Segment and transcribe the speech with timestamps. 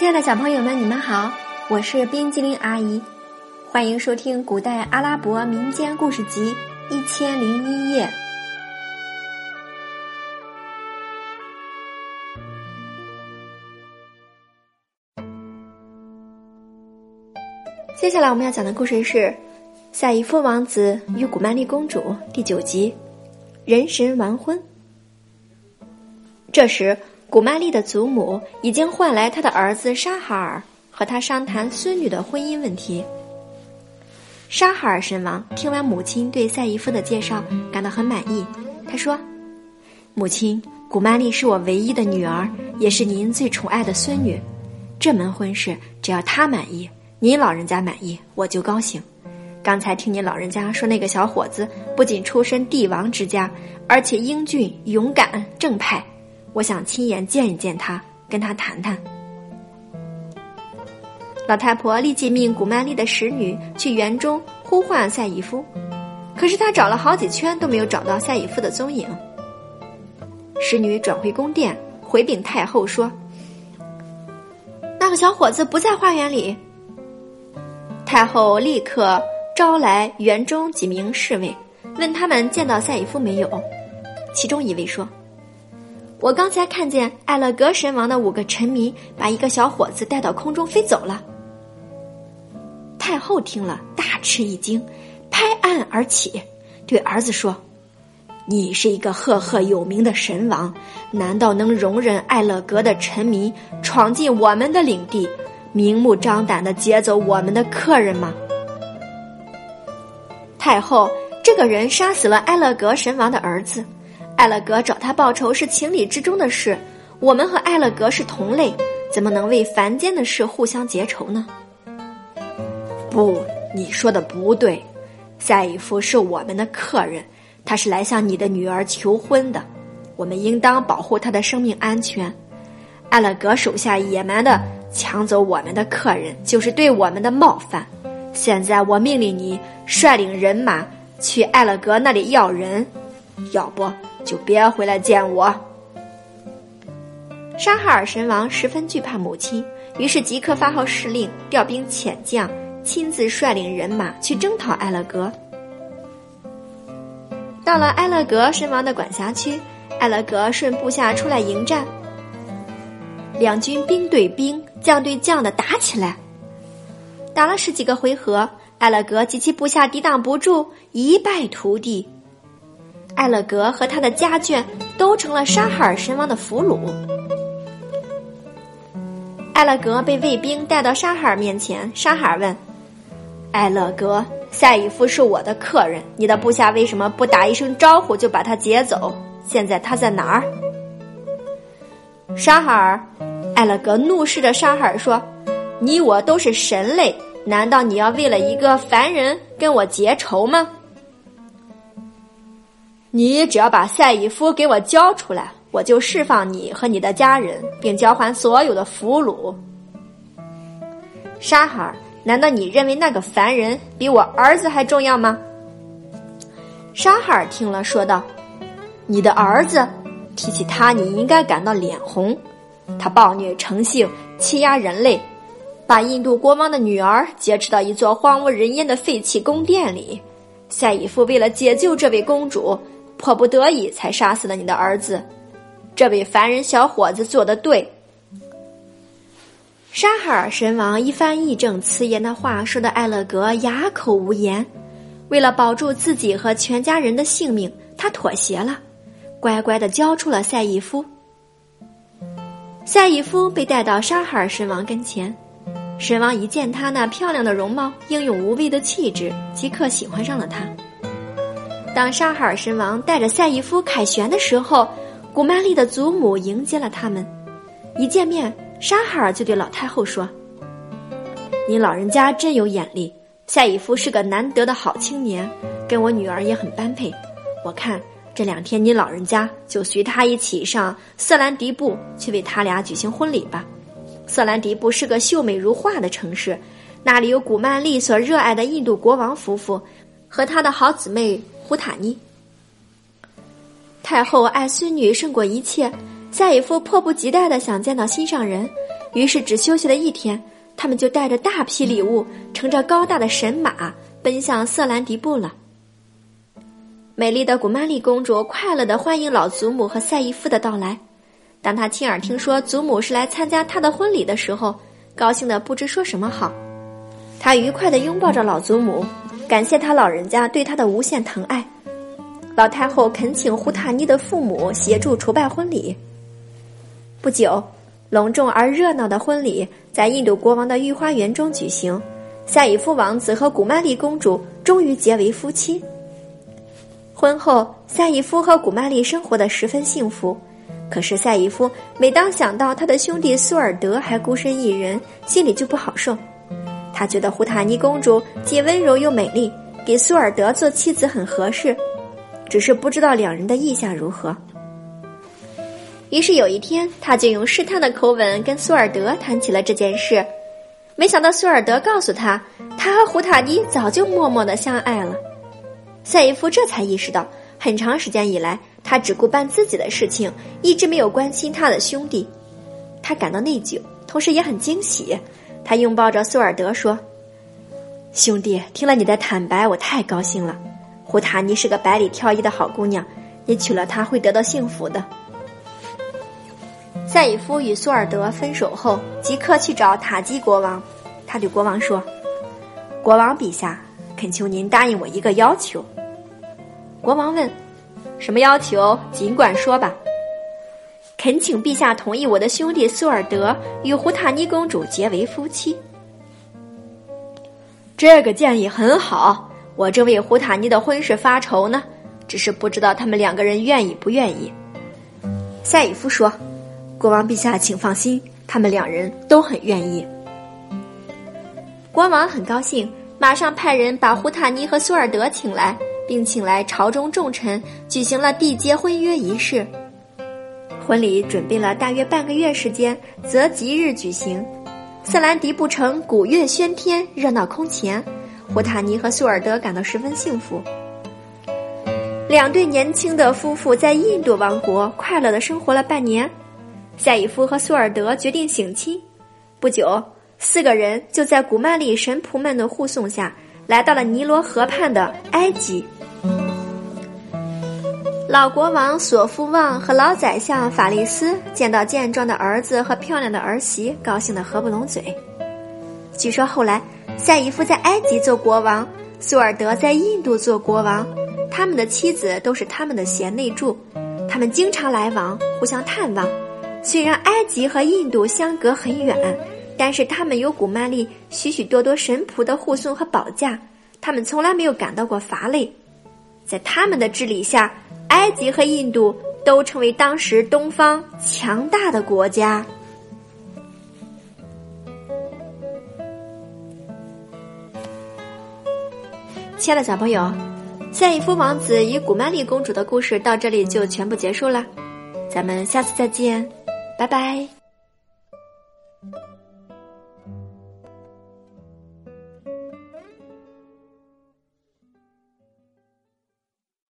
[0.00, 1.30] 亲爱的小朋友们，你们好，
[1.68, 3.02] 我是冰激凌阿姨，
[3.70, 6.54] 欢迎收听古代阿拉伯民间故事集
[6.94, 8.06] 《一千零一夜》。
[17.94, 19.18] 接下来我们要讲的故事是
[19.92, 22.00] 《赛义夫王子与古曼丽公主》
[22.32, 22.90] 第九集
[23.70, 24.58] 《人神完婚》。
[26.50, 26.96] 这时，
[27.30, 33.04] 古曼丽的祖母已经唤来他的儿子沙哈尔，和他商谈孙女的婚姻问题。
[34.48, 37.40] 沙哈尔神王听完母亲对赛义夫的介绍，
[37.72, 38.44] 感到很满意。
[38.88, 39.16] 他说
[40.12, 44.40] ：“母亲，古曼丽是我唯一的女儿，也是您最宠爱的孙女。
[44.98, 46.90] 这门婚事，只要她满意。”
[47.20, 49.00] 您老人家满意，我就高兴。
[49.62, 53.48] 刚才听您老人家说，那个小伙子不仅出身帝王之家，
[53.86, 56.04] 而且英俊、勇敢、正派。
[56.52, 58.96] 我想亲眼见一见他，跟他谈谈。
[61.48, 65.64] 老太婆立即命古曼丽的使女去园中呼唤赛义夫，
[66.36, 69.08] 可是她找了好几圈都没有找到赛义夫的踪影。
[70.60, 73.10] 使女转回宫殿，回禀太后说
[75.00, 76.56] ：“那个小伙子不在花园里。”
[78.06, 79.20] 太后立刻
[79.56, 81.54] 招来园中几名侍卫，
[81.98, 83.50] 问他们见到赛义夫没有。
[84.34, 85.08] 其中一位说
[86.20, 91.22] ：“我刚才看见艾勒格神王的五个臣民把一个小伙子带到空中飞走了。”
[92.98, 94.80] 太后听了大吃一惊，
[95.30, 96.40] 拍案而起，
[96.86, 97.56] 对儿子说
[98.46, 100.72] ：“你是一个赫赫有名的神王，
[101.10, 105.28] 难道能容忍艾勒格的臣民闯进我们的领地？”
[105.72, 108.34] 明目张胆的劫走我们的客人吗？
[110.58, 111.08] 太后，
[111.44, 113.84] 这个人杀死了艾勒格神王的儿子，
[114.40, 116.74] 艾勒格找他报仇是情理之中的事。
[117.18, 118.72] 我们和艾勒格是同类，
[119.12, 121.46] 怎么能为凡间的事互相结仇呢？
[123.10, 123.38] 不，
[123.74, 124.82] 你说的不对。
[125.38, 127.22] 赛义夫是我们的客人，
[127.66, 129.62] 他是来向你的女儿求婚的，
[130.16, 132.34] 我们应当保护他的生命安全。
[133.10, 134.58] 艾勒格手下野蛮的。
[134.90, 137.86] 抢走我们的客人，就是对我们的冒犯。
[138.32, 140.86] 现在我命令你率领人马
[141.20, 142.86] 去艾勒格那里要人，
[143.52, 143.84] 要不
[144.24, 145.54] 就别回来见我。
[147.58, 149.64] 沙哈尔神王十分惧怕母亲，
[149.98, 152.50] 于是即刻发号施令，调兵遣将，
[152.82, 155.30] 亲自率领人马去征讨艾勒格。
[157.62, 159.60] 到了埃勒格神王的管辖区，
[159.98, 161.84] 艾勒格顺部下出来迎战。
[163.38, 166.16] 两军兵对兵，将对将的打起来，
[167.34, 168.48] 打了十几个回合，
[168.78, 172.08] 艾勒格及其部下抵挡不住，一败涂地。
[173.20, 174.64] 艾勒格和他的家眷
[174.96, 176.90] 都成了沙哈尔神王的俘虏。
[179.52, 182.56] 艾勒格被卫兵带到沙哈尔面前，沙哈尔问
[183.52, 189.14] ：“艾勒格，赛义夫是我的客人，你的部下为什么不打一声招呼就把他劫走？
[189.46, 190.42] 现在他在哪儿？”
[192.34, 192.98] 沙哈尔。
[193.54, 195.20] 艾勒格怒视着沙哈尔说
[195.78, 197.14] ：“你我都是神类，
[197.44, 200.66] 难道你要为了一个凡人跟我结仇吗？
[203.10, 209.54] 你只要把赛义夫给我交出来，我就释放你和你的家人，并交还所有的俘虏。”
[211.40, 215.38] 沙哈尔，难道你认为那个凡人比我儿子还重要吗？
[216.92, 218.22] 沙哈尔听了说道
[219.06, 219.86] ：“你的儿子，
[220.36, 222.36] 提起他，你应该感到脸红。”
[222.98, 225.18] 他暴虐成性，欺压人类，
[225.86, 230.20] 把印度国王的女儿劫持到一座荒无人烟的废弃宫殿里。
[230.68, 232.78] 赛义夫为了解救这位公主，
[233.20, 235.22] 迫不得已才杀死了你的儿子。
[235.94, 237.86] 这位凡人小伙子做的对。
[239.92, 244.64] 沙哈尔神王一番义正辞严的话说的艾勒格哑口无言。
[245.28, 248.78] 为了保住自己和全家人的性命，他妥协了，
[249.38, 251.04] 乖乖的交出了赛义夫。
[252.84, 255.32] 赛义夫被带到沙哈尔神王跟前，
[255.98, 260.66] 神王一见他那漂亮的容貌、英勇无畏的气质，即刻喜欢上了他。
[262.00, 264.88] 当沙哈尔神王带着赛义夫凯旋的时候，
[265.34, 267.22] 古曼丽的祖母迎接了他们。
[267.98, 268.50] 一见面，
[268.80, 270.26] 沙哈尔就对老太后说
[271.68, 273.12] ：“您老人家真有眼力，
[273.46, 275.46] 赛义夫是个难得的好青年，
[275.86, 277.12] 跟我女儿也很般配。
[277.66, 278.00] 我看。”
[278.34, 283.62] 这两天，你老人家就随他一起上色兰迪布去为他俩举行婚礼吧。
[284.26, 286.58] 色兰迪布是个秀美如画的城市，
[287.04, 289.78] 那里有古曼丽所热爱的印度国王夫妇
[290.26, 291.38] 和他的好姊妹
[291.70, 292.18] 胡塔尼。
[294.02, 295.88] 太后爱孙女胜过一切，
[296.32, 298.68] 赛义夫迫不及待的想见到心上人，
[299.12, 300.42] 于是只休息了一天，
[300.76, 305.52] 他们就带着大批礼物，乘着高大的神马，奔向色兰迪布了。
[307.14, 310.98] 美丽的古曼丽公主快乐的欢迎老祖母和赛义夫的到来。
[311.62, 314.74] 当她亲耳听说祖母是来参加她的婚礼的时候，
[315.14, 316.52] 高兴的不知说什么好。
[317.38, 319.06] 她愉快的拥抱着老祖母，
[319.50, 321.66] 感谢他老人家对他的无限疼爱。
[322.54, 325.92] 老太后恳请胡塔尼的父母协助筹办婚礼。
[327.20, 327.60] 不久，
[328.10, 332.00] 隆重而热闹的婚礼在印度国王的御花园中举行。
[332.46, 335.82] 赛义夫王子和古曼丽公主终于结为夫妻。
[337.12, 340.36] 婚后，赛义夫和古曼丽生活的十分幸福。
[340.88, 341.68] 可是赛义夫
[341.98, 346.16] 每当想到他的兄弟苏尔德还孤身一人，心里就不好受。
[347.00, 349.50] 他觉得胡塔尼公主既温柔又美丽，
[349.86, 351.74] 给苏尔德做妻子很合适，
[352.46, 354.36] 只是不知道两人的意向如何。
[356.10, 360.22] 于是有一天，他就用试探的口吻跟苏尔德谈起了这件事。
[360.94, 362.38] 没想到苏尔德告诉他，
[362.76, 365.16] 他和胡塔尼早就默默的相爱了。
[366.04, 367.26] 赛义夫这才意识到，
[367.58, 370.30] 很长时间以来，他只顾办自己的事情，
[370.60, 372.28] 一直没有关心他的兄弟。
[373.02, 375.18] 他感到内疚，同时也很惊喜。
[375.70, 376.98] 他拥抱着苏尔德说
[378.12, 380.58] ：“兄弟，听了你的坦白，我太高兴了。
[381.04, 383.06] 胡塔尼是个百里挑一的好姑娘，
[383.46, 385.04] 你娶了她会得到幸福的。”
[387.06, 390.82] 赛义夫与苏尔德分手后，即刻去找塔基国王。
[391.24, 392.02] 他对国王说
[393.00, 393.80] ：“国王陛下。”
[394.18, 395.84] 恳求您答应我一个要求。
[397.00, 397.48] 国王问
[398.18, 398.98] ：“什么要求？
[399.12, 399.94] 尽管说吧。”
[401.20, 405.76] 恳请陛下同意我的兄弟苏尔德与胡塔尼公主结为夫妻。
[407.94, 409.46] 这个建议很好，
[409.76, 411.82] 我正为胡塔尼的婚事发愁呢，
[412.26, 414.50] 只是不知道他们两个人愿意不愿意。
[415.62, 416.32] 赛义夫说
[416.96, 420.06] ：“国王陛下，请放心，他们两人都很愿意。”
[421.92, 422.90] 国王很高兴。
[423.18, 425.76] 马上派人把胡塔尼和苏尔德请来，
[426.08, 429.66] 并请来朝中重臣，举行了缔结婚约仪式。
[430.90, 434.44] 婚礼准备了大约半个月时间，择吉日举行。
[435.04, 438.02] 瑟兰迪布城鼓乐喧天，热闹空前。
[438.52, 440.60] 胡塔尼和苏尔德感到十分幸福。
[442.28, 446.28] 两对年轻的夫妇在印度王国快乐的生活了半年。
[446.96, 449.00] 赛义夫和苏尔德决定省亲。
[449.60, 450.02] 不久。
[450.40, 453.32] 四个人就在古曼丽神仆们的护送下，
[453.68, 455.84] 来到了尼罗河畔的埃及。
[458.30, 465.12] 老国王索夫旺和老宰相法利斯见到健壮的儿子和漂亮的儿媳，高兴得合不拢嘴。
[466.16, 466.80] 据说后来
[467.16, 468.86] 赛义夫在埃及做国王，
[469.18, 471.04] 苏尔德在印度做国王，
[471.50, 473.76] 他们的妻子都是他们的贤内助，
[474.28, 476.24] 他们经常来往，互相探望。
[476.84, 479.36] 虽然埃及和印度相隔很远。
[479.76, 483.58] 但是他们有古曼丽许许多多神仆的护送和保驾，
[483.98, 485.72] 他们从来没有感到过乏累。
[486.50, 487.72] 在他们的治理下，
[488.08, 489.14] 埃及和印度
[489.44, 492.66] 都成为当时东方强大的国家。
[499.56, 500.28] 亲爱的小朋友，
[500.90, 504.66] 赛义夫王子与古曼丽公主的故事到这里就全部结束了，
[505.32, 506.50] 咱们下次再见，
[506.98, 507.59] 拜拜。